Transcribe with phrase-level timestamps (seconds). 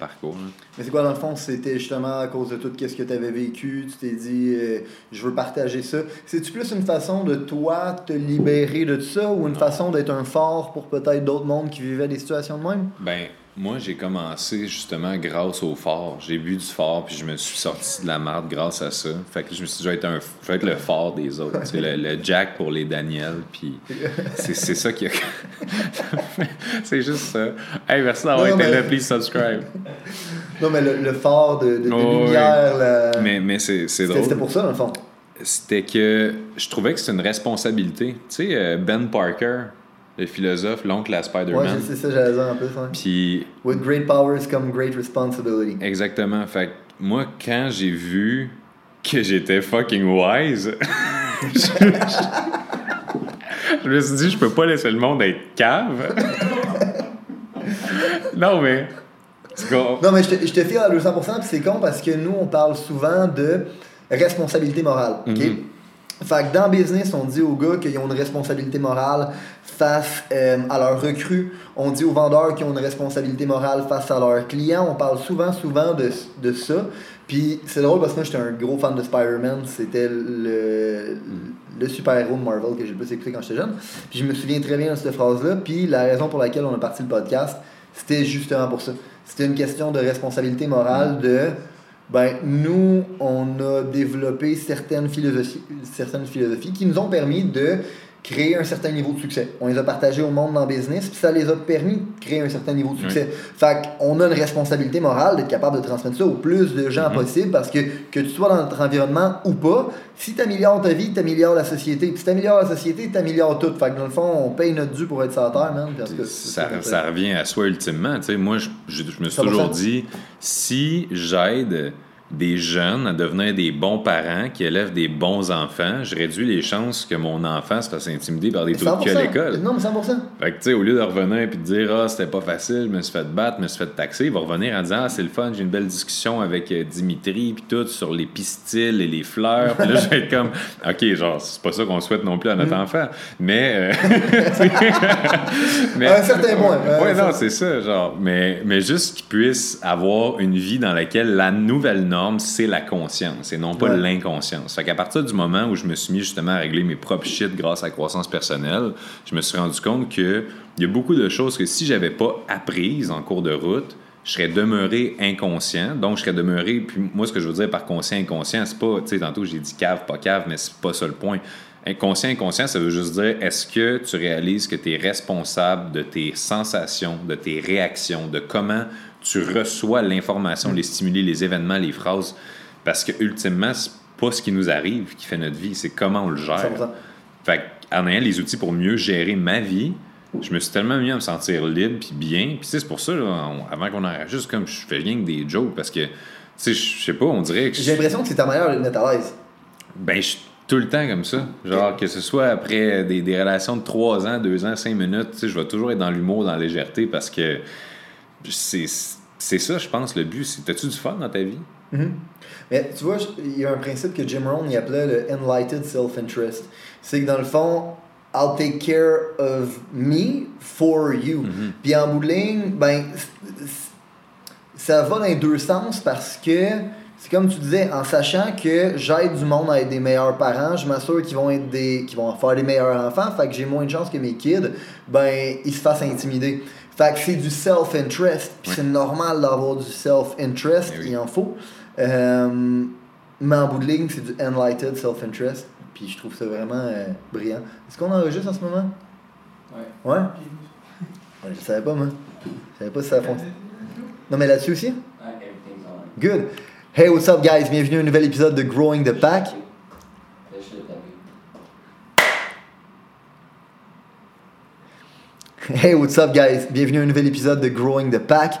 [0.00, 0.34] Parcours.
[0.76, 3.12] Mais c'est quoi, dans le fond, c'était justement à cause de tout ce que tu
[3.12, 4.80] avais vécu, tu t'es dit, euh,
[5.12, 5.98] je veux partager ça.
[6.26, 10.24] C'est-tu plus une façon de toi te libérer de ça ou une façon d'être un
[10.24, 12.88] phare pour peut-être d'autres mondes qui vivaient des situations de même?
[12.98, 13.28] Ben,
[13.62, 16.16] moi, j'ai commencé justement grâce au phare.
[16.20, 19.10] J'ai bu du phare, puis je me suis sorti de la marde grâce à ça.
[19.30, 21.12] Fait que je me suis dit, je vais être, un, je vais être le phare
[21.12, 21.58] des autres.
[21.74, 23.78] le, le Jack pour les Daniel, puis
[24.36, 25.10] c'est c'est ça qui a.
[26.84, 27.48] c'est juste ça.
[27.88, 29.62] Hey, merci d'avoir Non, été mais- là, please subscribe.
[30.62, 32.80] Non, mais le, le phare de, de, de Oh, lumière, oui.
[32.80, 34.22] la- Mais, mais c'est c'est c'était drôle.
[34.22, 34.92] c'était pour ça, dans le fond.
[35.42, 38.12] C'était que je trouvais que c'était une responsabilité.
[38.14, 39.64] Tu sais, euh, Ben Parker,
[40.18, 41.80] le philosophe, l'oncle à Ouais, Spider-Man.
[41.86, 42.66] c'est ça, j'allais dire en plus.
[42.66, 42.88] ouais.
[42.92, 45.76] Puis With great powers come great responsibility.
[45.84, 46.46] Exactement.
[46.46, 48.50] Fait que moi, quand j'ai vu
[49.02, 50.76] que j'étais fucking wise,
[51.54, 51.58] je,
[53.84, 56.14] je me suis dit, je peux pas laisser le monde être cave.
[58.36, 58.88] non, mais.
[59.72, 62.34] Non, mais je te, je te file à 200%, puis c'est con parce que nous,
[62.40, 63.66] on parle souvent de
[64.10, 65.16] responsabilité morale.
[65.26, 65.36] ok?
[65.38, 65.56] Mhm.
[66.22, 69.30] Fait que dans business, on dit aux gars qu'ils ont une responsabilité morale
[69.62, 71.52] face euh, à leurs recrues.
[71.76, 74.86] On dit aux vendeurs qu'ils ont une responsabilité morale face à leurs clients.
[74.90, 76.10] On parle souvent, souvent de,
[76.42, 76.84] de ça.
[77.26, 79.60] Puis c'est drôle parce que moi, j'étais un gros fan de Spider-Man.
[79.64, 81.16] C'était le,
[81.88, 83.74] super-héros Marvel que j'ai le plus écouté quand j'étais jeune.
[84.10, 85.56] Puis je me souviens très bien de cette phrase-là.
[85.56, 87.56] Puis la raison pour laquelle on a parti le podcast,
[87.94, 88.92] c'était justement pour ça.
[89.24, 91.50] C'était une question de responsabilité morale de
[92.12, 97.78] ben, nous, on a développé certaines philosophies, certaines philosophies qui nous ont permis de
[98.22, 99.48] créer un certain niveau de succès.
[99.62, 102.02] On les a partagées au monde dans le business, puis ça les a permis de
[102.20, 103.26] créer un certain niveau de succès.
[103.56, 107.10] Fait qu'on a une responsabilité morale d'être capable de transmettre ça au plus de gens
[107.10, 107.78] possible, parce que
[108.10, 111.54] que tu sois dans notre environnement ou pas, si tu améliores ta vie, tu améliores
[111.54, 112.08] la société.
[112.08, 113.72] Puis si tu améliores la société, tu améliores tout.
[113.78, 115.88] Fait que dans le fond, on paye notre dû pour être sur terre, man.
[116.82, 118.16] Ça, revient à soi ultimement.
[118.16, 119.46] Tu sais, moi, je, je- je me suis 100%.
[119.46, 120.04] toujours dit,
[120.40, 121.94] si j'aide
[122.30, 126.62] des jeunes à devenir des bons parents qui élèvent des bons enfants, je réduis les
[126.62, 129.20] chances que mon enfant se fasse intimider par des cul à 100%.
[129.22, 129.56] l'école.
[129.58, 130.16] Non, mais 100%.
[130.40, 132.88] Fait que, tu sais, au lieu de revenir et de dire, ah, c'était pas facile,
[132.90, 135.00] je me suis fait battre, je me suis fait taxer, il va revenir en disant,
[135.04, 138.26] ah, c'est le fun, j'ai une belle discussion avec euh, Dimitri, puis tout, sur les
[138.26, 139.74] pistils et les fleurs.
[139.76, 140.50] Puis là, je vais être comme,
[140.88, 143.06] OK, genre, c'est pas ça qu'on souhaite non plus à notre enfant.
[143.38, 143.74] Mais.
[143.76, 143.92] euh,
[145.98, 146.76] mais À un certain point.
[146.78, 148.16] Ouais, Euh, non, ça- c'est ça, genre.
[148.20, 152.80] Mais, mais juste qu'il puisse avoir une vie dans laquelle la nouvelle norme, c'est la
[152.80, 153.96] conscience et non pas Ouais.
[153.96, 154.74] l'inconscience.
[154.74, 157.26] Fait qu'à partir du moment où je me suis mis justement à régler mes propres
[157.26, 158.92] shit grâce à la croissance personnelle,
[159.24, 160.44] je me suis rendu compte que
[160.78, 163.96] il y a beaucoup de choses que si j'avais pas apprises en cours de route,
[164.24, 165.94] je serais demeuré inconscient.
[165.94, 166.80] Donc, je serais demeuré.
[166.80, 169.00] Puis, moi, ce que je veux dire par conscient, inconscient, c'est pas.
[169.00, 171.38] Tu sais, tantôt, j'ai dit cave, pas cave, mais c'est pas ça le point.
[171.86, 176.02] Inconscient, inconscient, ça veut juste dire est-ce que tu réalises que tu es responsable de
[176.02, 178.84] tes sensations, de tes réactions, de comment
[179.20, 182.34] tu reçois l'information, les stimuli, les événements, les phrases.
[182.84, 186.24] Parce que, ultimement, c'est pas ce qui nous arrive qui fait notre vie, c'est comment
[186.24, 186.58] on le gère.
[186.78, 186.88] 100%.
[187.44, 187.60] Fait
[187.90, 189.92] qu'en ayant les outils pour mieux gérer ma vie,
[190.40, 192.56] je me suis tellement mis à me sentir libre puis bien.
[192.60, 195.44] Puis c'est pour ça, là, on- avant qu'on enregistre, comme je fais rien que des
[195.48, 196.10] jokes parce que, tu
[196.56, 198.78] sais, je sais pas, on dirait que je- J'ai l'impression que c'est ta manière de
[198.80, 199.34] mettre à l'aise.
[199.96, 200.38] ben, je suis
[200.68, 201.46] tout le temps comme ça.
[201.64, 205.32] Genre, que ce soit après des, des relations de 3 ans, 2 ans, 5 minutes,
[205.32, 207.58] tu sais, je vais toujours être dans l'humour, dans la légèreté parce que
[208.48, 210.60] c'est ça, je pense, le but.
[210.64, 211.58] T'as-tu du fun dans ta vie?
[212.70, 215.84] Mais tu vois, il y a un principe que Jim Rohn il appelait le enlightened
[215.84, 216.64] self-interest.
[217.02, 217.94] C'est que dans le fond,
[218.34, 221.44] I'll take care of me for you.
[221.82, 223.06] Puis en bout de ligne, ben,
[224.76, 226.68] ça va dans les deux sens parce que
[227.18, 230.74] c'est comme tu disais, en sachant que j'aide du monde à être des meilleurs parents,
[230.76, 233.66] je m'assure qu'ils vont être des, qu'ils vont faire des meilleurs enfants, fait que j'ai
[233.66, 234.70] moins de chances que mes kids,
[235.06, 236.62] ben, ils se fassent intimider.
[236.96, 241.10] Fait que c'est du self-interest, puis c'est normal d'avoir du self-interest, oui.
[241.10, 241.56] il en faut.
[241.98, 242.84] Euh,
[243.40, 247.06] mais en bout de ligne, c'est du enlightened self-interest, puis je trouve ça vraiment euh,
[247.32, 247.60] brillant.
[247.88, 248.90] Est-ce qu'on enregistre en ce moment?
[249.72, 250.12] Ouais.
[250.12, 250.18] Ouais?
[251.44, 252.06] Ouais, Je savais pas, moi.
[252.44, 253.52] Je savais pas si ça fonctionne.
[254.30, 254.94] Non, mais là-dessus aussi?
[256.18, 256.48] Good.
[256.92, 257.70] Hey, what's up, guys?
[257.70, 259.46] Bienvenue à un nouvel épisode de Growing the Pack.
[259.46, 259.52] Là,
[260.52, 261.00] je l'ai tapé.
[265.74, 266.66] Hey, what's up, guys?
[266.70, 268.54] Bienvenue à un nouvel épisode de Growing the Pack.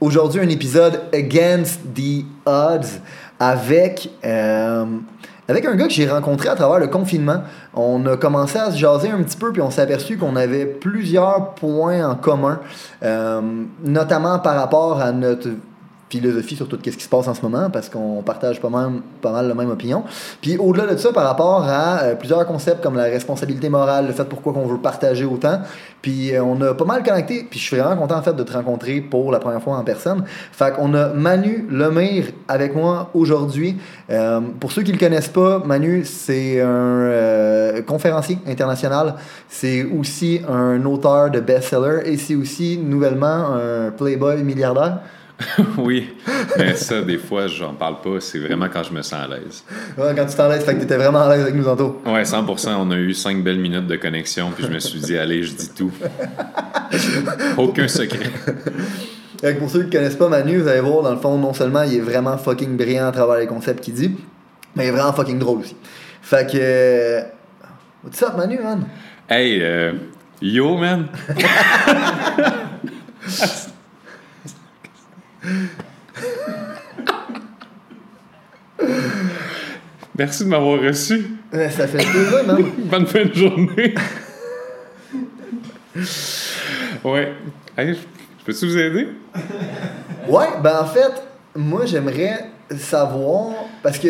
[0.00, 3.00] Aujourd'hui, un épisode Against the Odds.
[3.40, 4.84] avec, euh,
[5.48, 7.42] avec un gars que j'ai rencontré à travers le confinement.
[7.74, 10.66] On a commencé à se jaser un petit peu, puis on s'est aperçu qu'on avait
[10.66, 12.60] plusieurs points en commun,
[13.02, 13.40] euh,
[13.82, 15.48] notamment par rapport à notre
[16.08, 18.92] philosophie sur tout ce qui se passe en ce moment parce qu'on partage pas mal,
[19.20, 20.04] pas mal la même opinion.
[20.40, 24.12] Puis au-delà de ça, par rapport à euh, plusieurs concepts comme la responsabilité morale, le
[24.12, 25.60] fait pourquoi qu'on veut partager autant,
[26.02, 27.46] puis euh, on a pas mal connecté.
[27.48, 29.84] Puis je suis vraiment content en fait de te rencontrer pour la première fois en
[29.84, 30.24] personne.
[30.52, 33.76] Fait qu'on a Manu Lemire avec moi aujourd'hui.
[34.10, 39.14] Euh, pour ceux qui le connaissent pas, Manu c'est un conférencier international.
[39.48, 45.00] C'est aussi un auteur de best-seller et c'est aussi nouvellement un playboy milliardaire.
[45.78, 46.14] oui,
[46.56, 48.20] mais ça, des fois, j'en parle pas.
[48.20, 49.64] C'est vraiment quand je me sens à l'aise.
[49.98, 52.00] Ouais, quand tu t'en laisses, fait que t'étais vraiment à l'aise avec nous tantôt.
[52.06, 52.74] Ouais, 100%.
[52.78, 55.54] On a eu cinq belles minutes de connexion, puis je me suis dit, allez, je
[55.54, 55.90] dis tout.
[57.56, 58.30] Aucun secret.
[59.40, 61.52] Fait que pour ceux qui connaissent pas Manu, vous allez voir, dans le fond, non
[61.52, 64.16] seulement il est vraiment fucking brillant à travers les concepts qu'il dit,
[64.76, 65.76] mais il est vraiment fucking drôle aussi.
[66.22, 67.20] Fait que.
[68.04, 68.84] What's up, Manu, man?
[69.28, 69.92] Hey, euh,
[70.40, 71.08] yo, man.
[80.16, 81.26] Merci de m'avoir reçu.
[81.52, 82.64] Ça fait plaisir, man.
[82.84, 83.94] Bonne fin de journée.
[87.04, 87.32] ouais.
[87.76, 89.08] Hey, je peux-tu vous aider?
[90.28, 91.12] Ouais, ben en fait,
[91.56, 92.46] moi j'aimerais
[92.78, 93.50] savoir,
[93.82, 94.08] parce que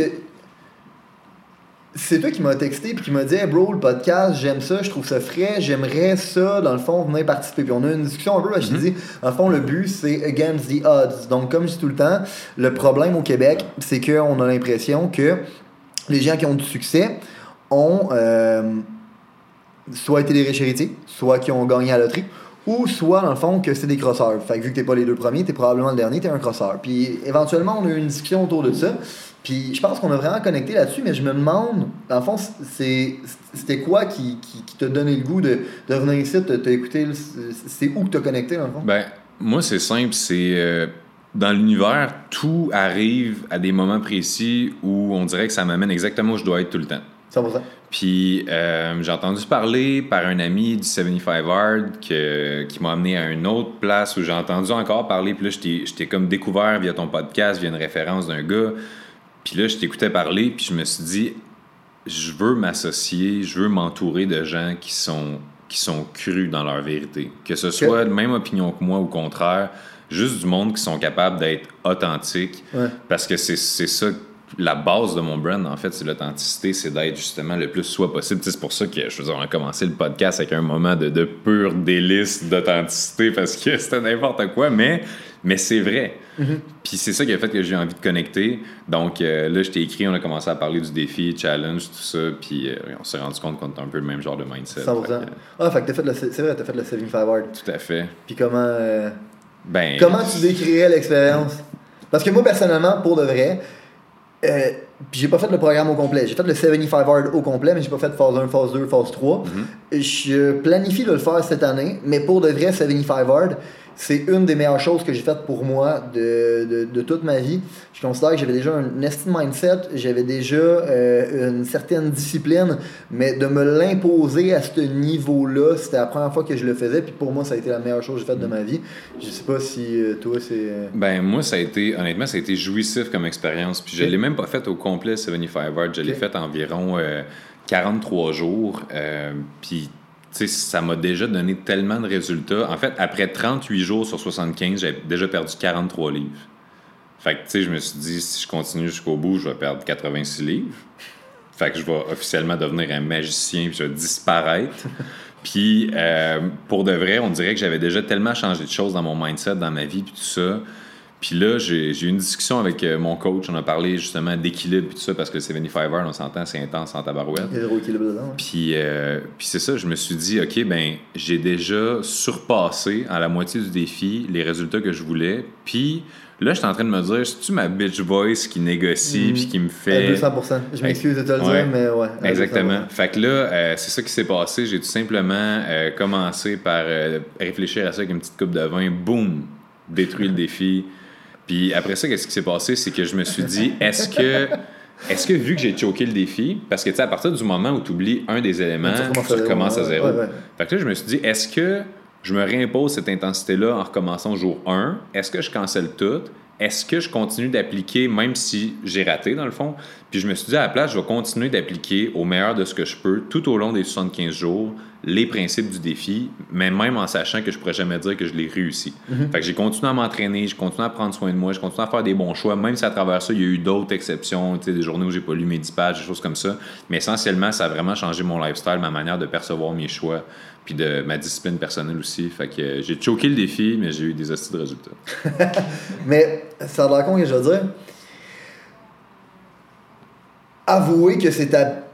[1.97, 4.83] c'est toi qui m'as texté puis qui m'a dit hey bro le podcast j'aime ça
[4.83, 7.63] je trouve ça frais j'aimerais ça dans le fond venir participer.
[7.63, 9.49] Puis on a eu une discussion un peu que je t'ai dit dans le fond
[9.49, 11.29] le but c'est against the odds.
[11.29, 12.21] Donc comme je dis tout le temps
[12.57, 15.39] le problème au Québec c'est qu'on a l'impression que
[16.09, 17.21] les gens qui ont du succès
[17.71, 18.75] ont euh,
[19.93, 22.25] soit été des riches héritiers, soit qui ont gagné à la loterie,
[22.67, 24.43] ou soit, dans le fond, que c'est des crosseurs.
[24.43, 26.39] Fait que vu que t'es pas les deux premiers, t'es probablement le dernier, t'es un
[26.39, 26.81] crosseur.
[26.83, 28.95] Puis éventuellement, on a eu une discussion autour de ça.
[29.43, 32.37] Puis je pense qu'on a vraiment connecté là-dessus, mais je me demande, dans le fond,
[32.39, 33.17] c'est,
[33.53, 35.59] c'était quoi qui, qui, qui t'a donné le goût de,
[35.89, 37.07] de venir ici, de t'écouter,
[37.67, 38.83] c'est où que t'as connecté, dans le fond?
[38.85, 39.05] Ben,
[39.39, 40.15] moi, c'est simple.
[40.15, 40.55] C'est.
[40.55, 40.87] euh,
[41.35, 46.35] dans l'univers, tout arrive à des moments précis où on dirait que ça m'amène exactement
[46.35, 47.01] où je dois être tout le temps.
[47.35, 47.61] 100%.
[47.97, 53.17] Puis euh, j'ai entendu parler par un ami du 75 Hard que- qui m'a amené
[53.17, 55.33] à une autre place où j'ai entendu encore parler.
[55.33, 58.73] Puis là, t'ai comme découvert via ton podcast, via une référence d'un gars.
[59.45, 61.33] Puis là, je t'écoutais parler, puis je me suis dit,
[62.05, 65.39] je veux m'associer, je veux m'entourer de gens qui sont,
[65.69, 67.31] qui sont crus dans leur vérité.
[67.45, 69.71] Que ce soit la même opinion que moi ou au contraire,
[70.11, 72.65] juste du monde qui sont capables d'être authentiques.
[72.75, 72.89] Ouais.
[73.09, 74.07] Parce que c'est ça,
[74.59, 78.13] la base de mon brand, en fait, c'est l'authenticité, c'est d'être justement le plus soi
[78.13, 78.41] possible.
[78.45, 80.97] C'est pour ça que, je veux dire, on a commencé le podcast avec un moment
[80.97, 85.03] de, de pur délice d'authenticité parce que c'était n'importe quoi, mais,
[85.43, 86.19] mais c'est vrai.
[86.83, 88.59] Puis c'est ça qui a fait que j'ai envie de connecter.
[88.89, 91.95] Donc euh, là, je t'ai écrit, on a commencé à parler du défi, challenge, tout
[92.03, 94.43] ça, puis euh, on s'est rendu compte qu'on était un peu le même genre de
[94.45, 94.81] mindset.
[94.81, 95.07] 100%.
[95.07, 95.31] Fait que,
[95.61, 97.45] Ah, fait que t'as fait le, c'est vrai, t'as fait le 75 Hard.
[97.53, 98.07] tout à fait.
[98.27, 99.11] Puis comment, euh,
[99.65, 101.55] Ben, comment tu décrirais l'expérience?
[102.11, 103.61] Parce que moi, personnellement, pour de vrai,
[104.45, 104.71] euh,
[105.11, 106.27] puis j'ai pas fait le programme au complet.
[106.27, 108.87] J'ai fait le 75 Hard au complet, mais j'ai pas fait phase 1, phase 2,
[108.87, 109.45] phase 3.
[109.93, 113.57] Je planifie de le faire cette année, mais pour de vrai, 75 Hard,
[113.97, 117.39] c'est une des meilleures choses que j'ai faites pour moi de, de, de toute ma
[117.39, 117.61] vie.
[117.93, 122.77] Je considère que j'avais déjà un estime mindset, j'avais déjà euh, une certaine discipline,
[123.11, 127.03] mais de me l'imposer à ce niveau-là, c'était la première fois que je le faisais,
[127.03, 128.81] puis pour moi, ça a été la meilleure chose que j'ai faite de ma vie.
[129.21, 130.55] Je sais pas si euh, toi, c'est...
[130.55, 133.81] euh, Ben, moi, ça a été, honnêtement, ça a été jouissif comme expérience.
[133.81, 135.95] Puis je l'ai même pas fait au complet, 75 Hard.
[135.95, 136.19] Je l'ai Ok.
[136.19, 137.23] fait environ euh,
[137.69, 138.83] 43 jours.
[139.61, 139.89] puis,
[140.35, 142.71] ça m'a déjà donné tellement de résultats.
[142.71, 146.31] En fait, après 38 jours sur 75, j'avais déjà perdu 43 livres.
[147.21, 149.55] Fait que, tu sais, je me suis dit, si je continue jusqu'au bout, je vais
[149.55, 150.75] perdre 86 livres.
[151.57, 154.75] Fait que je vais officiellement devenir un magicien, puis je vais disparaître.
[155.45, 159.03] Puis, euh, pour de vrai, on dirait que j'avais déjà tellement changé de choses dans
[159.03, 160.61] mon mindset, dans ma vie, puis tout ça.
[161.27, 163.47] Puis là, j'ai eu une discussion avec euh, mon coach.
[163.49, 166.45] On a parlé justement d'équilibre, puis tout ça, parce que le 75 Hard, on s'entend,
[166.45, 167.45] c'est intense en tabarouette.
[167.51, 168.35] il y a zéro équilibre dedans.
[168.37, 173.19] Puis, euh, puis c'est ça, je me suis dit, OK, ben j'ai déjà surpassé à
[173.19, 175.47] la moitié du défi les résultats que je voulais.
[175.65, 176.03] Puis
[176.41, 179.33] là, je suis en train de me dire, c'est-tu ma bitch voice qui négocie, Mhm.
[179.33, 180.09] puis qui me À fait.
[180.11, 180.61] 200%.
[180.75, 181.63] Je m'excuse de te le Ouais.
[181.63, 182.09] dire, mais ouais.
[182.23, 182.81] à Exactement.
[182.81, 182.89] 200%.
[182.91, 184.67] Fait que là, euh, c'est ça qui s'est passé.
[184.67, 185.33] J'ai tout simplement
[185.67, 186.85] euh, commencé par
[187.41, 188.91] réfléchir à ça avec une petite coupe de vin.
[188.91, 189.47] Boum!
[189.89, 190.85] Détruit le défi.
[191.47, 192.77] Puis après ça, qu'est-ce qui s'est passé?
[192.77, 194.49] C'est que je me suis dit, est-ce que,
[195.11, 197.45] est-ce que vu que j'ai choqué le défi, parce que tu sais, à partir du
[197.45, 200.29] moment où tu oublies un des éléments, Tu recommences à zéro, ouais.
[200.57, 201.83] Fait que là, je me suis dit, est-ce que
[202.23, 204.99] je me réimpose cette intensité-là en recommençant au jour 1?
[205.13, 206.23] Est-ce que je cancelle tout?
[206.61, 209.75] est-ce que je continue d'appliquer même si j'ai raté dans le fond?
[210.11, 212.65] Puis je me suis dit à la place, je vais continuer d'appliquer au meilleur de
[212.65, 214.73] ce que je peux tout au long des 75 jours
[215.07, 218.33] les principes du défi, mais même en sachant que je pourrais jamais dire que je
[218.33, 218.95] l'ai réussi.
[219.33, 221.87] Fait que j'ai continué à m'entraîner, j'ai continué à prendre soin de moi, j'ai continué
[221.87, 223.95] à faire des bons choix, même si à travers ça, il y a eu d'autres
[223.95, 226.37] exceptions, tu sais, des journées où j'ai pas lu mes 10 pages, des choses comme
[226.37, 226.57] ça.
[226.89, 230.25] Mais essentiellement, ça a vraiment changé mon lifestyle, ma manière de percevoir mes choix,
[230.65, 232.31] puis de ma discipline personnelle aussi.
[232.31, 234.91] Fait que euh, j'ai choqué le défi, mais j'ai eu des hosties de résultats.
[236.07, 237.69] Mais ça a l'air con que je veux dire.
[240.67, 241.85] Avouer que c'est ta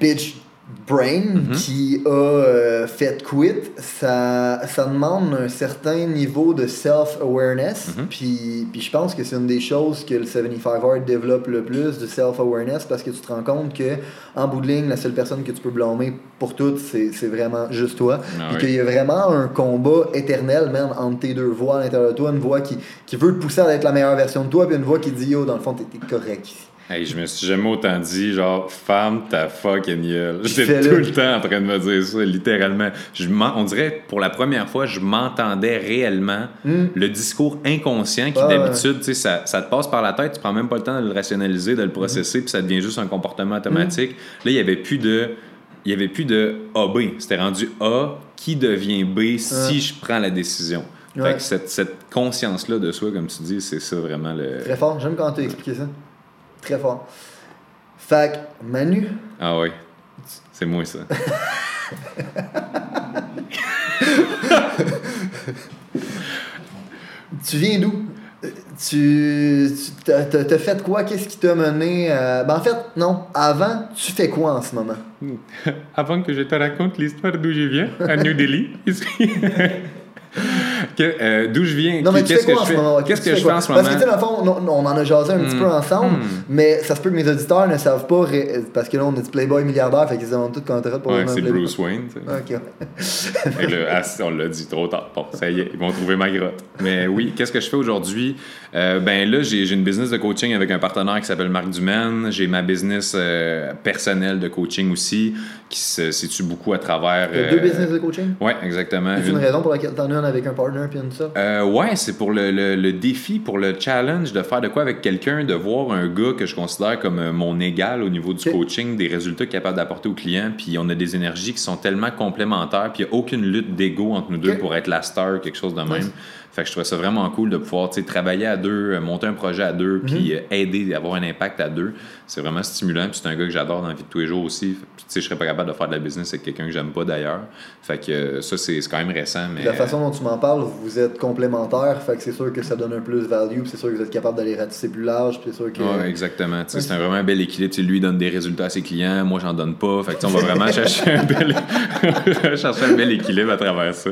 [0.00, 0.37] bitch
[0.86, 1.50] brain Mhm.
[1.54, 7.88] qui a euh, fait quit, ça, ça demande un certain niveau de self-awareness.
[7.96, 8.06] Mhm.
[8.08, 11.62] Puis, puis je pense que c'est une des choses que le 75 Hard développe le
[11.62, 13.94] plus, de self-awareness, parce que tu te rends compte que
[14.36, 17.70] en bout de ligne, la seule personne que tu peux blâmer pour tout, c'est vraiment
[17.70, 18.20] juste toi.
[18.22, 18.60] Ah Puis oui.
[18.60, 22.16] qu'il y a vraiment un combat éternel, même, entre tes deux voix à l'intérieur de
[22.16, 22.30] toi.
[22.30, 24.76] Une voix qui, qui veut te pousser à être la meilleure version de toi, puis
[24.76, 26.68] une voix qui dit Yo, dans le fond, t'es t'es correct ici.
[26.90, 30.40] Hey, je me suis jamais autant dit, genre, femme ta fucking gueule.
[30.44, 32.88] J'étais tout le temps en train de me dire ça, littéralement.
[33.12, 38.46] Je on dirait, pour la première fois, je m'entendais réellement le discours inconscient qui, Hmm.
[38.46, 40.76] Ouais, d'habitude, tu sais, ça, ça te passe par la tête, tu prends même pas
[40.76, 44.12] le temps de le rationaliser, de le processer, puis ça devient juste un comportement automatique.
[44.46, 45.30] Là, il y avait plus de.
[45.84, 46.98] Il y avait plus de AB.
[47.18, 49.78] C'était rendu A qui devient B si Ouais.
[49.80, 50.84] je prends la décision.
[51.14, 51.34] Fait Ouais.
[51.34, 54.60] que cette, cette conscience-là de soi, comme tu dis, c'est ça vraiment le.
[54.64, 54.98] Très fort.
[55.00, 55.86] J'aime quand tu as expliqué ça.
[56.62, 57.06] Très fort.
[57.98, 59.08] Fait que, Manu,
[59.40, 59.68] Ah oui.
[60.52, 60.98] C'est moi ça.
[67.46, 68.04] tu viens d'où?
[68.44, 68.48] Euh,
[68.78, 69.68] Tu.
[69.74, 71.02] tu- T'as fait quoi?
[71.04, 72.44] Qu'est-ce qui t'a mené à...
[72.44, 73.24] Ben, en fait, non.
[73.34, 74.94] Avant, tu fais quoi en ce moment?
[75.96, 78.70] Avant que je te raconte l'histoire d'où je viens, à New Delhi,
[81.02, 83.02] euh, d'où je viens, Non, mais qu'est-ce que je moment?
[83.02, 83.82] Qu'est-ce Tu que je fais en ce moment.
[83.82, 85.60] Parce que, tu sais, dans le fond, on, on en a jasé un petit Hmm.
[85.60, 86.22] peu ensemble, Hmm.
[86.48, 88.24] mais ça se peut que mes auditeurs ne savent pas,
[88.74, 91.24] parce que là, on est du Playboy milliardaire, fait qu'ils demandent tout fait pour Ouais,
[91.26, 91.40] c'est.
[91.42, 92.02] Bruce Wayne.
[92.08, 92.54] tu sais.
[92.56, 93.70] Ok.
[93.70, 95.10] Là, ah, on l'a dit trop tard.
[95.14, 96.62] Bon, ça y est, ils vont trouver ma grotte.
[96.80, 98.36] Mais oui, qu'est-ce que je fais aujourd'hui?
[98.78, 102.28] Euh, ben là, j'ai une business de coaching avec un partenaire qui s'appelle Marc Dumaine.
[102.30, 105.34] J'ai ma business euh, personnelle de coaching aussi,
[105.68, 107.28] qui se situe beaucoup à travers.
[107.32, 108.34] T'as deux business de coaching?
[108.40, 109.16] Ouais, exactement.
[109.20, 111.32] C'est une Une- raison pour laquelle t'en as une avec un partner puis une ça?
[111.36, 114.82] Euh, ouais, c'est pour le, le- le défi, pour le challenge de faire de quoi
[114.82, 118.32] avec quelqu'un, de voir un gars que je considère comme euh, mon égal au niveau
[118.32, 121.52] du coaching, des résultats qu'il est capable d'apporter aux clients, puis on a des énergies
[121.52, 124.74] qui sont tellement complémentaires, puis il n'y a aucune lutte d'ego entre nous deux pour
[124.76, 125.98] être la star, quelque chose de même.
[125.98, 126.12] Nice.
[126.50, 129.26] Fait que je trouvais ça vraiment cool de pouvoir tu travailler à deux, euh, monter
[129.26, 131.92] un projet à deux, puis euh, aider, avoir un impact à deux.
[132.26, 134.26] C'est vraiment stimulant, puis c'est un gars que j'adore dans la vie de tous les
[134.26, 134.76] jours aussi.
[134.96, 136.72] Puis, tu sais, je serais pas capable de faire de la business avec quelqu'un que
[136.72, 137.40] j'aime pas d'ailleurs.
[137.82, 139.64] Fait que euh, ça, c'est c'est quand même récent, mais...
[139.64, 142.76] La façon dont tu m'en parles, vous êtes complémentaires, fait que c'est sûr que ça
[142.76, 145.40] donne un plus value, puis c'est sûr que vous êtes capable d'aller ratisser plus large,
[145.40, 145.80] puis c'est sûr que.
[145.82, 146.62] Ouais, exactement.
[146.66, 147.72] C'est un vraiment un bel équilibre.
[147.74, 150.02] Tu sais, lui il donne des résultats à ses clients, moi j'en donne pas.
[150.02, 151.54] Fait que, on va vraiment chercher un bel,
[152.56, 154.10] chercher un bel équilibre à travers ça.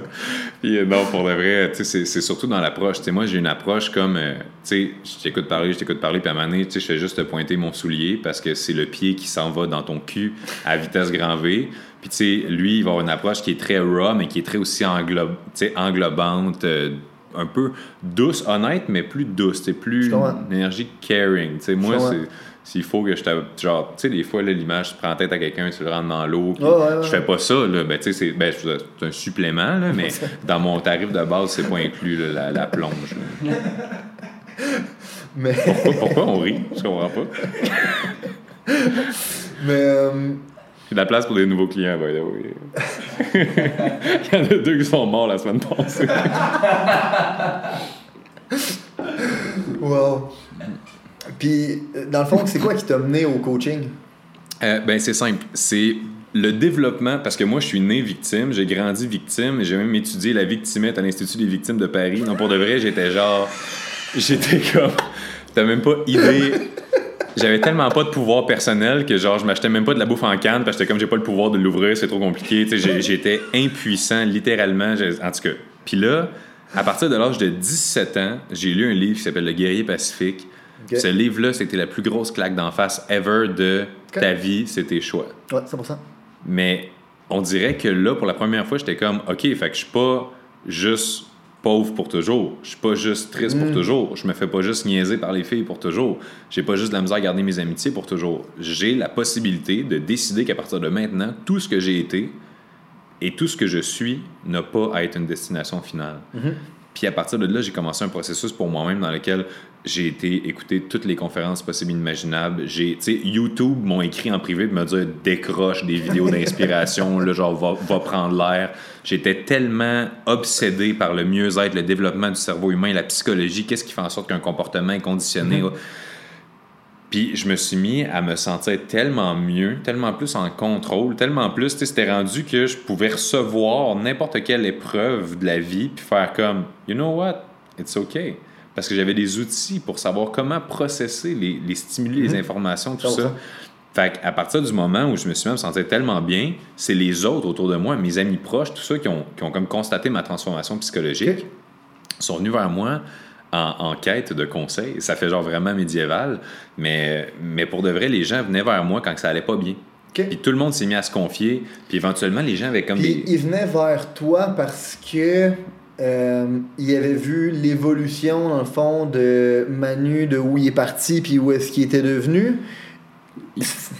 [0.62, 2.98] Puis, non, pour de vrai, tu sais, c'est- c'est surtout dans l'approche.
[2.98, 6.00] Tu sais, moi j'ai une approche comme, euh, tu sais, je t'écoute parler, je t'écoute
[6.00, 8.18] parler, puis à un moment donné, tu sais, je fais juste te pointer mon soulier
[8.22, 11.68] parce que c'est le pied qui s'en va dans ton cul à vitesse grand V.
[12.00, 14.40] Puis tu sais, lui, il va avoir une approche qui est très raw, mais qui
[14.40, 16.90] est très aussi englobante, euh,
[17.34, 19.62] un peu douce, honnête, mais plus douce.
[19.62, 21.58] C'est plus une énergie caring.
[21.58, 22.28] Tu sais, moi, c'est
[22.66, 23.22] s'il faut que je
[23.62, 26.08] genre tu sais des fois l'image tu prends la tête à quelqu'un tu le rentres
[26.08, 28.52] dans l'eau puis Ouais, je fais pas ça là ben tu sais c'est ben,
[29.02, 30.08] un supplément là, mais
[30.44, 33.14] dans mon tarif de base c'est pas inclus là, la, la plonge.
[35.38, 35.52] Mais.
[35.52, 36.60] pourquoi, pourquoi on rit?
[36.74, 37.20] Je comprends pas
[39.66, 40.10] mais euh,
[40.88, 42.54] j'ai de la place pour des nouveaux clients by the way.
[43.34, 46.08] il y en a deux qui sont morts la semaine passée
[49.78, 50.30] wow.
[51.38, 53.88] Puis, euh, dans le fond, c'est quoi qui t'a mené au coaching?
[54.62, 55.44] Euh, ben c'est simple.
[55.52, 55.96] C'est
[56.32, 60.32] le développement, parce que moi je suis né victime, j'ai grandi victime, j'ai même étudié
[60.32, 62.22] la victimette à l'Institut des victimes de Paris.
[62.22, 63.48] Non, pour de vrai, j'étais genre.
[64.16, 64.92] J'étais comme.
[65.54, 66.52] T'as même pas idée.
[67.36, 70.22] J'avais tellement pas de pouvoir personnel que genre je m'achetais même pas de la bouffe
[70.22, 72.66] en canne parce que comme j'ai pas le pouvoir de l'ouvrir, c'est trop compliqué.
[73.00, 74.94] J'étais impuissant littéralement.
[75.22, 75.54] En tout cas.
[75.84, 76.30] Puis là,
[76.74, 79.84] à partir de l'âge de 17 ans, j'ai lu un livre qui s'appelle Le guerrier
[79.84, 80.46] pacifique.
[80.92, 85.00] Ce livre-là, c'était la plus grosse claque d'en face ever de ta vie, c'est tes
[85.00, 85.26] choix.
[85.52, 85.96] Ouais, 100%.
[86.46, 86.90] Mais
[87.30, 89.90] on dirait que là, pour la première fois, j'étais comme, OK, fait que je suis
[89.92, 90.30] pas
[90.66, 91.24] juste
[91.62, 92.56] pauvre pour toujours.
[92.62, 93.60] Je suis pas juste triste Mm.
[93.64, 94.16] pour toujours.
[94.16, 96.18] Je me fais pas juste niaiser par les filles pour toujours.
[96.50, 98.44] J'ai pas juste de la misère à garder mes amitiés pour toujours.
[98.60, 102.30] J'ai la possibilité de décider qu'à partir de maintenant, tout ce que j'ai été
[103.20, 106.20] et tout ce que je suis n'a pas à être une destination finale.
[106.36, 106.52] Mm-hmm.
[106.94, 109.46] Puis à partir de là, j'ai commencé un processus pour moi-même dans lequel
[109.86, 112.66] j'ai été écouter toutes les conférences possibles et imaginables.
[112.66, 117.54] J'ai, YouTube m'ont écrit en privé de me dire décroche des vidéos d'inspiration, là, genre
[117.54, 118.72] va, va prendre l'air.
[119.04, 123.92] J'étais tellement obsédé par le mieux-être, le développement du cerveau humain, la psychologie, qu'est-ce qui
[123.92, 125.62] fait en sorte qu'un comportement est conditionné.
[127.10, 131.50] Puis je me suis mis à me sentir tellement mieux, tellement plus en contrôle, tellement
[131.50, 135.88] plus, tu sais, c'était rendu que je pouvais recevoir n'importe quelle épreuve de la vie,
[135.94, 137.44] puis faire comme, you know what,
[137.78, 138.36] it's okay.
[138.76, 143.08] Parce que j'avais des outils pour savoir comment processer les, les stimuli, les informations, tout
[143.08, 143.22] ça.
[143.22, 143.36] comprends.
[143.94, 147.24] Fait à partir du moment où je me suis même senti tellement bien, c'est les
[147.24, 150.10] autres autour de moi, mes amis proches, tout ça, qui ont, qui ont comme constaté
[150.10, 151.46] ma transformation psychologique, Ok.
[152.18, 153.00] sont venus vers moi
[153.52, 154.96] en, en quête de conseils.
[155.00, 156.40] Ça fait genre vraiment médiéval,
[156.76, 159.74] mais, mais pour de vrai, les gens venaient vers moi quand ça allait pas bien.
[160.10, 160.26] Ok.
[160.28, 162.98] Puis tout le monde s'est mis à se confier, puis éventuellement, les gens avaient comme
[162.98, 163.32] Puis des...
[163.32, 165.52] il venait vers toi parce que
[166.00, 171.20] euh, il avait vu l'évolution, dans le fond, de Manu, de où il est parti,
[171.20, 172.58] puis où est-ce qu'il était devenu.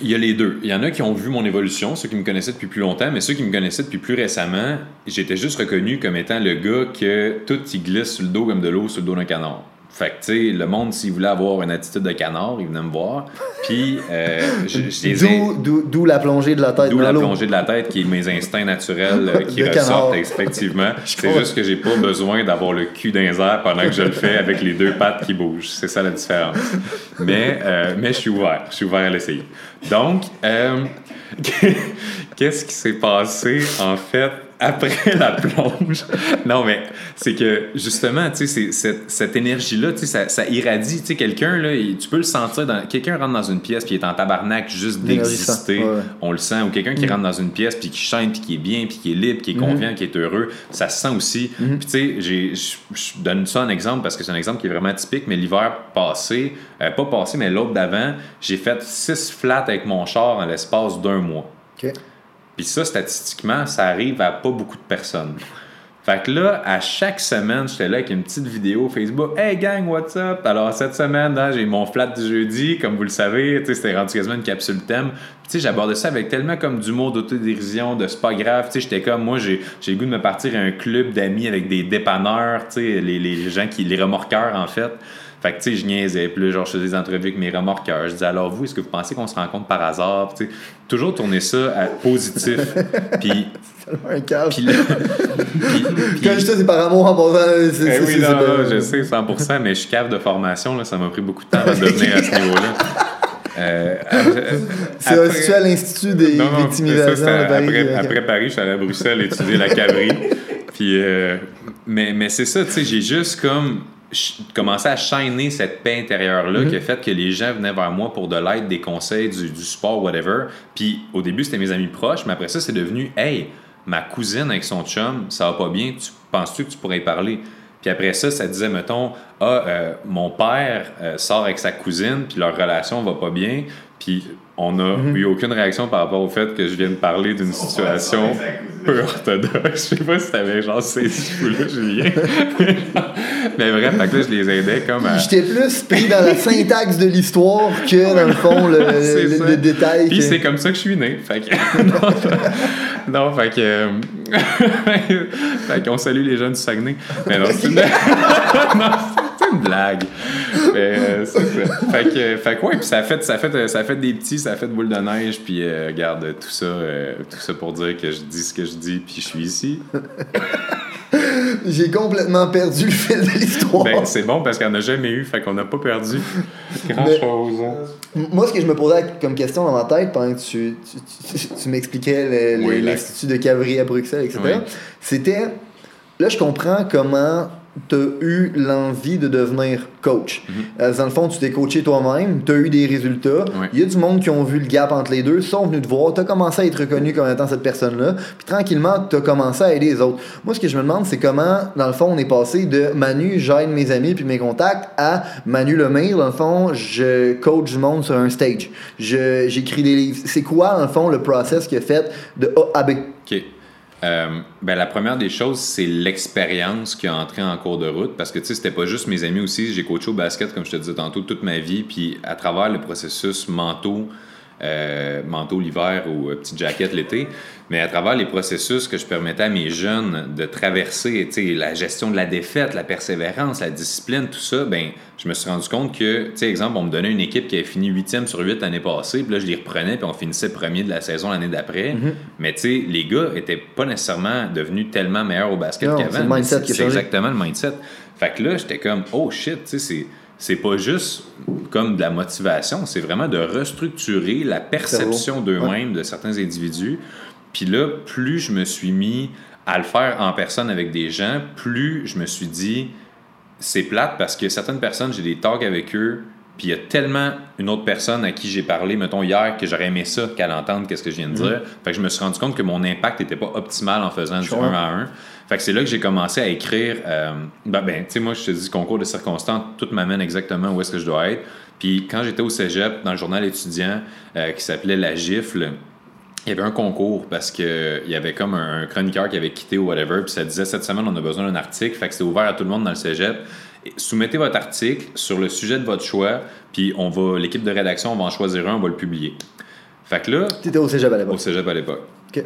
[0.02, 0.58] Il y a les deux.
[0.62, 2.80] Il y en a qui ont vu mon évolution, ceux qui me connaissaient depuis plus
[2.80, 4.76] longtemps, mais ceux qui me connaissaient depuis plus récemment,
[5.06, 8.60] j'étais juste reconnu comme étant le gars que tout il glisse sur le dos comme
[8.60, 9.64] de l'eau sur le dos d'un canard.
[9.98, 12.82] Fait que, tu sais, le monde, s'il voulait avoir une attitude de canard, il venait
[12.82, 13.24] me voir.
[13.66, 17.12] Puis, euh, je, je les ai- D'où- la plongée de la tête D'où dans la
[17.12, 17.20] l'eau.
[17.20, 20.14] plongée de la tête qui est mes instincts naturels euh, qui De ressortent canard.
[20.14, 20.90] effectivement.
[21.06, 21.38] C'est comprends.
[21.40, 24.10] juste que j'ai pas besoin d'avoir le cul dans les airs pendant que je le
[24.12, 25.68] fais avec les deux pattes qui bougent.
[25.70, 26.58] C'est ça la différence.
[27.18, 28.64] Mais, euh, mais je suis ouvert.
[28.70, 29.44] Je suis ouvert à l'essayer.
[29.90, 30.84] Donc, euh,
[32.37, 36.07] qu'est-ce qui s'est passé en fait après la plonge?
[36.47, 41.00] Non, mais c'est que justement, tu sais, cette, cette énergie-là, tu sais, ça, ça irradie.
[41.02, 42.64] Tu sais, quelqu'un, là, il- tu peux le sentir.
[42.66, 46.00] Dans, quelqu'un rentre dans une pièce puis il est en tabarnak juste d'exister ouais.
[46.23, 46.62] on le sent.
[46.62, 48.97] Ou quelqu'un qui rentre dans une pièce, puis qui chante, puis qui est bien, puis
[48.97, 51.50] qui est libre, qui est confiant, qui est heureux, ça se sent aussi.
[51.59, 52.55] Puis tu sais,
[52.95, 55.37] je donne ça un exemple parce que c'est un exemple qui est vraiment typique, mais
[55.37, 60.38] l'hiver passé, euh, pas passé, mais l'autre d'avant, j'ai fait six flats avec mon char
[60.38, 61.50] en l'espace d'un mois.
[62.57, 65.35] Puis ça, statistiquement, ça arrive à pas beaucoup de personnes.
[66.07, 69.37] Fait que là, à chaque semaine, j'étais là avec une petite vidéo Facebook.
[69.37, 70.46] Hey gang, what's up?
[70.46, 74.12] Alors cette semaine, hein, j'ai mon flat du jeudi, comme vous le savez, c'était rendu
[74.14, 75.11] quasiment une capsule thème.
[75.11, 78.66] Puis tu sais, j'abordais ça avec tellement comme d'humour, d'autodérision, de c'est pas grave.
[78.66, 81.12] Tu sais, j'étais comme, moi, j'ai j'ai le goût de me partir à un club
[81.12, 84.92] d'amis avec des dépanneurs, tu sais, les, les gens qui, les remorqueurs en fait.
[85.46, 86.26] Fait que, tu sais, je niaisais.
[86.28, 88.09] Puis là, genre, je faisais des entrevues avec mes remorqueurs.
[88.09, 90.35] Je disais, alors vous, est-ce que vous pensez qu'on se rencontre par hasard?
[90.35, 92.59] Puis, tu sais, toujours tourner ça à positif.
[93.20, 93.46] Puis,
[94.11, 94.48] un cave.
[94.48, 94.72] puis là-
[96.24, 97.46] Quand je dis ça, c'est par amour en passant.
[97.54, 100.96] eh oui, non, pas- je sais, 100%, mais je suis cave de formation, là, ça
[100.98, 102.74] m'a pris beaucoup de temps avant de devenir à ce niveau-là.
[103.59, 103.94] Euh,
[104.98, 107.64] C'est reçu à l'Institut des non, non, ça, victimisations de Paris.
[107.68, 110.12] après, après Paris, je suis allé à Bruxelles étudier la caverie.
[110.74, 111.38] Puis, euh,
[111.87, 113.80] mais, mais c'est ça, tu sais, j'ai juste comme
[114.55, 116.71] commencé à shiner cette paix intérieure-là Mm-hmm.
[116.71, 119.51] qui a fait que les gens venaient vers moi pour de l'aide, des conseils, du,
[119.51, 120.47] du support, whatever.
[120.75, 123.49] Puis au début, c'était mes amis proches, mais après ça, c'est devenu Hey,
[123.87, 127.01] ma cousine avec son chum, ça va pas bien, tu penses-tu que tu pourrais y
[127.01, 127.40] parler?
[127.81, 132.25] Puis après ça, ça disait, mettons, ah, euh, mon père euh, sort avec sa cousine,
[132.29, 133.64] puis leur relation va pas bien,
[133.99, 134.27] puis
[134.59, 135.16] on n'a Mhm.
[135.16, 138.31] eu aucune réaction par rapport au fait que je viens de parler d'une situation
[138.85, 139.90] peu orthodoxe.
[139.90, 142.05] Je sais pas si t'avais genre ces fous-là, Julien.
[143.59, 145.19] Mais bref, fait que là, je les aidais comme à...
[145.19, 150.09] J'étais plus pris dans la syntaxe de l'histoire que dans le fond le, détail.
[150.09, 151.19] Puis que- c'est comme ça que je suis né.
[151.27, 151.83] Fait que...
[151.83, 153.61] non, non, fait que...
[153.61, 153.88] euh,
[155.66, 156.97] fait qu'on salue les jeunes du Saguenay.
[157.27, 157.75] Mais non, c'est une...
[157.75, 159.15] non, c'est
[159.52, 160.02] une blague.
[160.72, 161.76] Mais euh, c'est ça.
[161.92, 163.96] Fait que, fait que ouais, puis ça a fait, ça a fait, ça a fait
[163.96, 167.38] des petits, ça a fait boule de neige, puis euh, regarde, tout ça, euh, tout
[167.38, 169.80] ça pour dire que je dis ce que je dis, puis je suis ici.
[171.64, 173.85] J'ai complètement perdu le fil de l'histoire.
[173.85, 176.18] Ben, c'est bon parce qu'on n'a jamais eu, fait qu'on n'a pas perdu
[176.88, 177.54] grand-chose.
[177.64, 177.74] hein.
[178.32, 181.38] Moi, ce que je me posais comme question dans ma tête pendant que tu, tu,
[181.38, 184.50] tu- tu m'expliquais Oui, l'Institut de Cavry à Bruxelles, etc., Oui.
[185.00, 185.48] c'était.
[186.18, 187.48] Là, je comprends comment
[187.88, 190.42] tu as eu l'envie de devenir coach.
[190.80, 193.44] Euh, dans le fond, tu t'es coaché toi-même, tu as eu des résultats.
[193.60, 193.66] Oui.
[193.72, 195.82] Il y a du monde qui ont vu le gap entre les deux, sont venus
[195.82, 199.16] te voir, tu as commencé à être reconnu comme étant cette personne-là, puis tranquillement, tu
[199.16, 200.18] as commencé à aider les autres.
[200.44, 202.92] Moi, ce que je me demande, c'est comment, dans le fond, on est passé de
[202.94, 207.72] Manu, j'aide mes amis puis mes contacts, à Manu Lemire, dans le fond, je coach
[207.72, 208.70] du monde sur un stage.
[208.98, 210.18] J'écris des livres.
[210.24, 212.92] C'est quoi, dans le fond, le process qui a fait de A à B?
[214.04, 218.16] Euh, ben, la première des choses, c'est l'expérience qui a entré en cours de route.
[218.16, 219.72] Parce que, tu sais, c'était pas juste mes amis aussi.
[219.72, 221.82] J'ai coaché au basket, comme je te disais tantôt, toute ma vie.
[221.82, 224.09] Puis, à travers le processus mentaux,
[224.62, 227.29] euh, manteau l'hiver ou euh, petite jaquette l'été,
[227.69, 231.55] mais à travers les processus que je permettais à mes jeunes de traverser, tu sais,
[231.55, 235.51] la gestion de la défaite, la persévérance, la discipline, tout ça, ben, je me suis
[235.51, 238.27] rendu compte que, tu sais, exemple, on me donnait une équipe qui avait fini 8e
[238.27, 241.03] sur 8 l'année passée, puis là, je les reprenais, puis on finissait premier de la
[241.03, 241.92] saison l'année d'après.
[241.92, 242.14] Mm-hmm.
[242.38, 246.42] Mais, tu sais, les gars étaient pas nécessairement devenus tellement meilleurs au basket qu'avant.
[246.42, 247.73] c'est exactement le mindset.
[248.16, 250.07] Fait que là, j'étais comme, oh shit, tu sais, c'est.
[250.38, 251.25] C'est pas juste
[251.70, 256.99] comme de la motivation, c'est vraiment de restructurer la perception d'eux-mêmes de certains individus.
[257.53, 259.31] Puis là, plus je me suis mis
[259.64, 262.90] à le faire en personne avec des gens, plus je me suis dit,
[263.59, 266.22] c'est plate parce que certaines personnes, j'ai des talks avec eux,
[266.57, 269.66] puis il y a tellement une autre personne à qui j'ai parlé, mettons hier, que
[269.66, 271.61] j'aurais aimé ça qu'elle entende qu'est-ce que je viens de dire.
[271.85, 274.40] Fait que je me suis rendu compte que mon impact n'était pas optimal en faisant
[274.40, 274.62] du Sure.
[274.62, 275.09] 1 à 1.
[275.49, 276.97] Fait que c'est là que j'ai commencé à écrire.
[277.07, 277.33] euh,
[277.64, 280.81] ben, ben, tu sais, moi, je te dis, concours de circonstances, tout m'amène exactement où
[280.81, 281.42] est-ce que je dois être.
[281.79, 284.01] Puis quand j'étais au cégep, dans le journal étudiant
[284.37, 285.73] euh, qui s'appelait La Gifle,
[286.47, 289.37] il y avait un concours parce que il y avait comme un, un chroniqueur qui
[289.37, 292.07] avait quitté ou whatever, puis ça disait cette semaine on a besoin d'un article, fait
[292.09, 293.37] que c'était ouvert à tout le monde dans le cégep.
[293.87, 296.40] Et soumettez votre article sur le sujet de votre choix,
[296.72, 299.35] puis on va l'équipe de rédaction on va en choisir un, on va le publier.
[300.05, 301.40] Fait que là, T'étais au cégep à au l'époque.
[301.40, 302.03] cégep à l'époque.
[302.35, 302.44] Ok.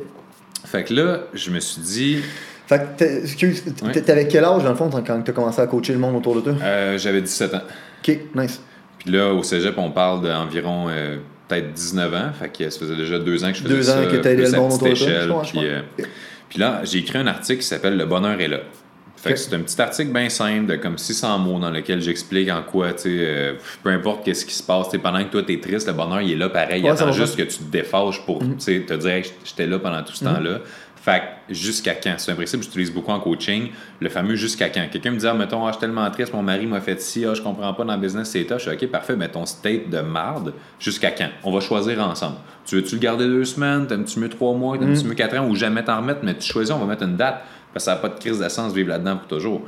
[0.66, 2.18] Fait que là, je me suis dit,
[2.66, 3.62] Fait que, excuse,
[4.06, 6.40] t'avais quel âge dans le fond quand t'as commencé à coacher le monde autour de
[6.42, 6.52] toi?
[6.62, 7.62] euh, j'avais 17 ans.
[8.06, 8.60] Ok, nice.
[8.98, 11.16] Puis là, au cégep, on parle d'environ euh,
[11.48, 12.30] peut-être 19 ans.
[12.38, 13.98] Fait que ça faisait déjà deux ans que je faisais Deux ça.
[14.00, 16.10] ans que t'as le monde autour de toi, Puis, euh, comprends.
[16.50, 18.60] puis là, j'ai écrit un article qui s'appelle Le bonheur est là.
[19.22, 22.50] Fait que c'est un petit article bien simple de comme 600 mots dans lequel j'explique
[22.50, 23.52] en quoi, tu sais, euh,
[23.82, 26.32] peu importe qu'est-ce qui se passe, tu pendant que toi t'es triste, le bonheur il
[26.32, 26.80] est là pareil.
[26.80, 29.66] Il Ouais, attend juste que tu te défâches pour tu sais, te dire, Hey, j'étais
[29.66, 30.58] là pendant tout ce temps-là.
[31.02, 32.14] Fait jusqu'à quand?
[32.18, 34.86] C'est un principe que j'utilise beaucoup en coaching, le fameux jusqu'à quand?
[34.92, 37.24] Quelqu'un me dit, ah, mettons, ah, je suis tellement triste, mon mari m'a fait ci,
[37.24, 38.58] ah, je comprends pas dans le business, c'est ça.
[38.58, 41.30] Je suis OK, parfait, mais ton state de marde, jusqu'à quand?
[41.42, 42.36] On va choisir ensemble.
[42.66, 43.86] Tu veux-tu le garder deux semaines?
[43.86, 44.76] T'aimes-tu mieux trois mois?
[44.76, 45.48] T'aimes-tu mieux quatre ans?
[45.48, 46.20] Ou jamais t'en remettre?
[46.22, 47.42] Mais tu choisis, on va mettre une date.
[47.72, 49.62] Parce que ça n'a pas de crise d'essence vivre là-dedans pour toujours.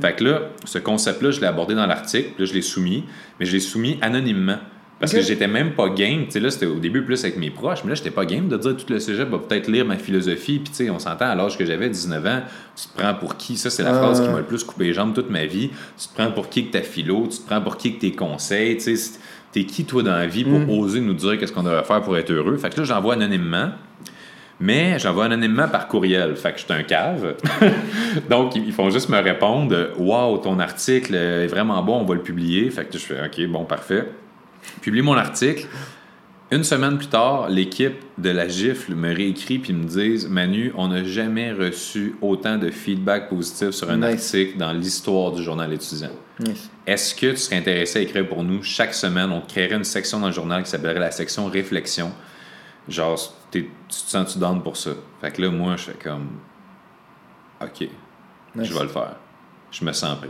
[0.00, 3.04] Fait que là, ce concept-là, je l'ai abordé dans l'article, puis là, je l'ai soumis,
[3.38, 4.58] mais je l'ai soumis anonymement.
[5.00, 5.18] Parce Ok.
[5.20, 6.24] que j'étais même pas game.
[6.26, 8.46] Tu sais, là, c'était au début plus avec mes proches, mais là, j'étais pas game
[8.48, 10.60] de dire tout le cégep va peut-être lire ma philosophie.
[10.60, 12.42] Puis, tu sais, on s'entend à l'âge que j'avais, 19 ans,
[12.76, 13.56] tu te prends pour qui?
[13.56, 13.98] Ça, c'est la Ah.
[14.02, 15.70] phrase qui m'a le plus coupé les jambes toute ma vie.
[16.00, 17.26] Tu te prends pour qui que ta philo?
[17.30, 18.76] Tu te prends pour qui que tes conseils?
[18.78, 19.18] Tu sais,
[19.52, 22.16] t'es qui, toi, dans la vie pour oser nous dire qu'est-ce qu'on devrait faire pour
[22.16, 22.56] être heureux?
[22.56, 23.70] Fait que là, j'envoie anonymement.
[24.60, 26.36] Mais j'envoie anonymement par courriel.
[26.36, 27.34] Fait que je suis un cave.
[28.30, 32.22] Donc, ils font juste me répondre Waouh, ton article est vraiment bon, on va le
[32.22, 32.70] publier.
[32.70, 34.08] Fait que je fais OK, bon, parfait.
[34.80, 35.66] Publie mon article.
[36.50, 40.88] Une semaine plus tard, l'équipe de la gifle me réécrit puis me disent Manu, on
[40.88, 44.32] n'a jamais reçu autant de feedback positif sur un Nice.
[44.34, 46.10] article dans l'histoire du journal étudiant.
[46.38, 46.70] Nice.
[46.86, 50.20] Est-ce que tu serais intéressé à écrire pour nous chaque semaine On créerait une section
[50.20, 52.12] dans le journal qui s'appellerait la section réflexion.
[52.88, 53.18] Genre,
[53.50, 54.90] tu te sens-tu down pour ça?
[55.20, 56.28] Fait que là, moi, je fais comme
[57.62, 57.80] OK,
[58.56, 58.68] Nice.
[58.68, 59.16] je vais le faire.
[59.70, 60.28] Je me sens prêt.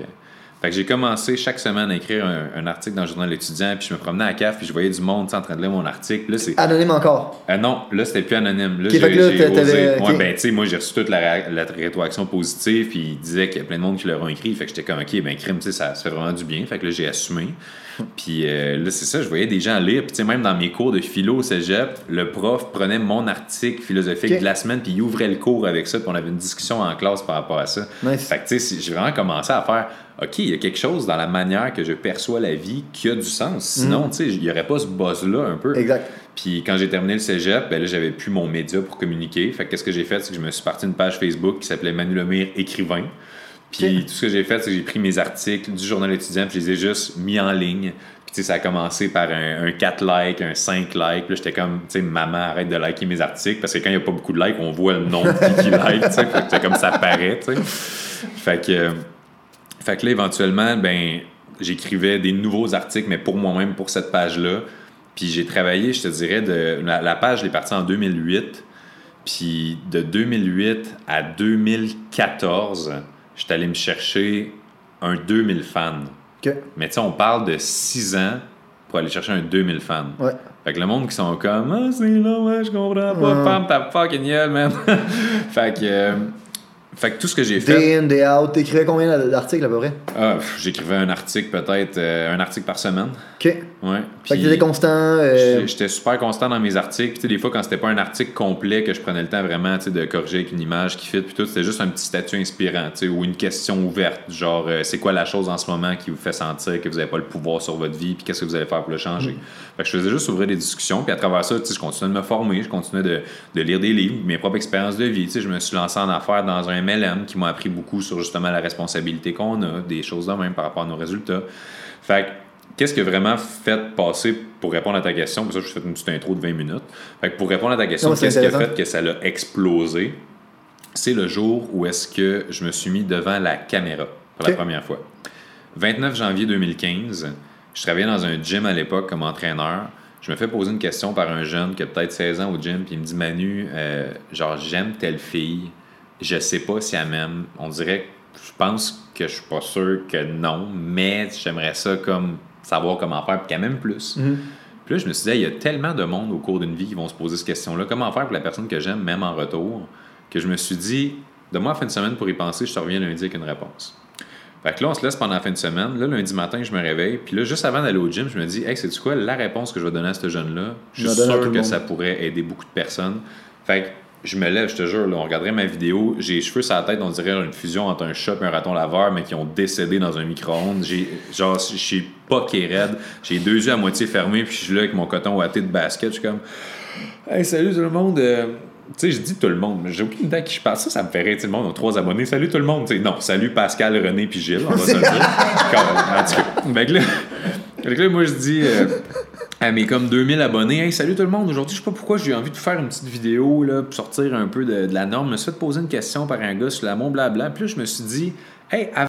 [0.63, 3.75] Fait que j'ai commencé chaque semaine à écrire un, un article dans le journal étudiant,
[3.79, 5.61] puis je me promenais à la cave, puis je voyais du monde en train de
[5.61, 6.31] lire mon article.
[6.33, 7.43] Là, c'est Anonyme encore.
[7.49, 8.81] ah non, là, c'était plus anonyme.
[8.81, 9.53] Là, j'ai là, j'ai osé.
[9.53, 10.17] t'avais- Ouais, ok.
[10.19, 13.51] ben, tu sais, moi, j'ai reçu toute la, ré- la rétroaction positive, puis il disait
[13.51, 14.55] qu'il y a plein de monde qui leur ont écrit.
[14.55, 16.65] Fait que j'étais comme, OK, ben, crime, tu sais, ça, ça fait vraiment du bien.
[16.65, 17.49] Fait que là, j'ai assumé.
[18.17, 20.03] Puis euh, là, c'est ça, je voyais des gens lire.
[20.03, 23.27] Puis, tu sais, même dans mes cours de philo au cégep, le prof prenait mon
[23.27, 26.29] article philosophique de la semaine, puis il ouvrait le cours avec ça, puis on avait
[26.29, 27.87] une discussion en classe par rapport à ça.
[28.03, 28.29] Nice.
[28.29, 29.89] Fait que, tu sais, j'ai vraiment commencé à faire,
[30.23, 33.11] OK, il y a quelque chose dans la manière que je perçois la vie qui
[33.11, 33.65] a du sens.
[33.65, 35.77] Sinon, tu sais, il n'y aurait pas ce buzz-là un peu.
[35.77, 36.11] Exact.
[36.37, 39.51] Puis quand j'ai terminé le cégep, ben là, j'avais plus mon média pour communiquer.
[39.53, 41.61] Fait que qu'est-ce que j'ai fait, c'est que je me suis parti une page Facebook
[41.61, 43.05] qui s'appelait Manu Lemire écrivain.
[43.79, 46.47] Puis tout ce que j'ai fait, c'est que j'ai pris mes articles du journal étudiant,
[46.47, 47.93] puis je les ai juste mis en ligne.
[48.27, 51.27] Puis tu sais, ça a commencé par un, un 4 likes, un 5 likes.
[51.27, 53.61] Puis là, j'étais comme, tu sais, maman, arrête de liker mes articles.
[53.61, 55.65] Parce que quand il n'y a pas beaucoup de likes, on voit le nombre qui,
[55.65, 56.27] qui like, tu sais.
[56.27, 57.61] Fait que comme ça paraît, tu sais.
[58.37, 58.91] Fait que, euh,
[59.81, 61.21] fait que là, éventuellement, ben,
[61.61, 64.61] j'écrivais des nouveaux articles, mais pour moi-même, pour cette page-là.
[65.15, 68.65] Puis j'ai travaillé, je te dirais, de la, la page, elle est partie en 2008.
[69.25, 72.93] Puis de 2008 à 2014,
[73.37, 74.53] j'étais allé me chercher
[75.03, 75.95] un 2000 fans.
[76.77, 78.39] Mais tu sais, on parle de 6 ans
[78.89, 80.07] pour aller chercher un 2000 fans.
[80.19, 80.33] Ouais.
[80.63, 83.45] Fait que le monde qui sont comme Ah, c'est long, ouais, je comprends pas, Ouais.
[83.45, 84.71] ferme ta fucking gueule, man.
[85.51, 85.81] fait que.
[85.85, 86.13] euh,
[86.97, 87.77] Fait que tout ce que j'ai fait.
[87.77, 88.53] Day in, day out.
[88.53, 89.93] T'écrivais combien d'articles à peu près?
[90.19, 93.09] Ah, j'écrivais un article peut-être, euh, un article par semaine.
[93.41, 93.57] Ok.
[93.85, 93.99] Ouais.
[94.25, 94.89] Fait que Puis- t'étais constant.
[94.89, 97.17] euh, J'étais- super constant dans mes articles.
[97.17, 99.43] Tu sais, des fois, quand c'était pas un article complet, que je prenais le temps
[99.43, 101.89] vraiment tu sais, de corriger avec une image qui fit, puis tout, c'était juste un
[101.89, 104.23] petit statut inspirant, tu sais, ou une question ouverte.
[104.31, 106.97] Genre, euh, c'est quoi la chose en ce moment qui vous fait sentir que vous
[106.97, 108.97] n'avez pas le pouvoir sur votre vie, puis qu'est-ce que vous allez faire pour le
[108.97, 109.37] changer?
[109.77, 111.79] Fait que je faisais juste ouvrir des discussions, puis à travers ça, tu sais, je
[111.79, 113.21] continuais de me former, je continuais de,
[113.55, 115.27] de lire des livres, mes propres expériences de vie.
[115.27, 118.01] Tu sais, je me suis lancé en affaires dans un MLM qui m'a appris beaucoup
[118.01, 121.43] sur justement la responsabilité qu'on a, des choses de même par rapport à nos résultats.
[122.01, 122.29] Fait que,
[122.77, 125.45] qu'est-ce qui a vraiment fait passer pour répondre à ta question?
[125.45, 126.83] Pour ça, je fais une petite intro de 20 minutes.
[127.21, 130.15] Fait que pour répondre à ta question, qu'est-ce qui a fait que ça l'a explosé?
[130.95, 134.07] C'est le jour où est-ce que je me suis mis devant la caméra
[134.37, 135.03] pour la première fois.
[135.77, 137.33] 29 janvier 2015,
[137.75, 139.91] je travaillais dans un gym à l'époque comme entraîneur.
[140.21, 142.61] Je me fais poser une question par un jeune qui a peut-être 16 ans au
[142.61, 145.71] gym, puis il me dit Manu, euh, genre, j'aime telle fille,
[146.21, 147.45] je sais pas si elle m'aime.
[147.59, 148.07] On dirait
[148.43, 153.25] je pense que je suis pas sûr que non, mais j'aimerais ça comme savoir comment
[153.25, 154.17] faire pour qu'elle m'aime plus.
[154.17, 154.39] Mhm.
[154.85, 156.75] Puis là, je me suis dit, il y a tellement de monde au cours d'une
[156.75, 157.87] vie qui vont se poser cette question-là.
[157.89, 159.89] Comment faire pour la personne que j'aime, même en retour,
[160.31, 161.15] que je me suis dit,
[161.53, 163.99] donne-moi la fin de semaine pour y penser, je te reviens lundi avec une réponse.
[164.63, 165.99] Fait que là, on se laisse pendant la fin de semaine.
[165.99, 167.19] Là, lundi matin, je me réveille.
[167.19, 169.15] Puis là, juste avant d'aller au gym, je me dis, hey, c'est quoi?
[169.15, 170.75] La réponse que je vais donner à ce jeune-là?
[170.95, 171.65] Je suis sûr que monde.
[171.65, 173.21] ça pourrait aider beaucoup de personnes.
[173.67, 173.89] Fait que
[174.25, 176.17] je me lève, je te jure, là, on regarderait ma vidéo.
[176.19, 178.51] J'ai les cheveux sur la tête, on dirait une fusion entre un chat et un
[178.51, 180.83] raton laveur, mais qui ont décédé dans un micro-ondes.
[180.83, 182.97] J'ai, genre, je suis pas qui raide.
[183.23, 185.67] J'ai deux yeux à moitié fermés, puis je suis là avec mon coton ouaté de
[185.67, 186.09] basket.
[186.09, 186.39] Je suis comme,
[187.31, 188.19] hey, salut tout le monde.
[188.19, 188.47] Euh,
[188.97, 190.79] tu sais, je dis tout le monde, mais j'ai aucune idée à qui je parle.
[190.79, 191.39] Ça, ça me fait rire.
[191.39, 192.25] Sais, le monde a trois abonnés.
[192.25, 192.87] Salut tout le monde.
[192.87, 194.65] Tu sais, non, salut Pascal, René puis Gilles.
[194.67, 195.13] On va se le dire.
[195.77, 198.87] En tout cas, que là, moi, je dis euh,
[199.65, 201.49] à mes comme 2000 abonnés, hey, salut tout le monde.
[201.49, 204.35] Aujourd'hui, je sais pas pourquoi j'ai envie de faire une petite vidéo là, pour sortir
[204.35, 205.29] un peu de, la norme.
[205.29, 207.49] Je me suis fait poser une question par un gars sur l'amour, blabla.
[207.49, 208.33] Puis là, je me suis dit,
[208.71, 209.09] hey, avant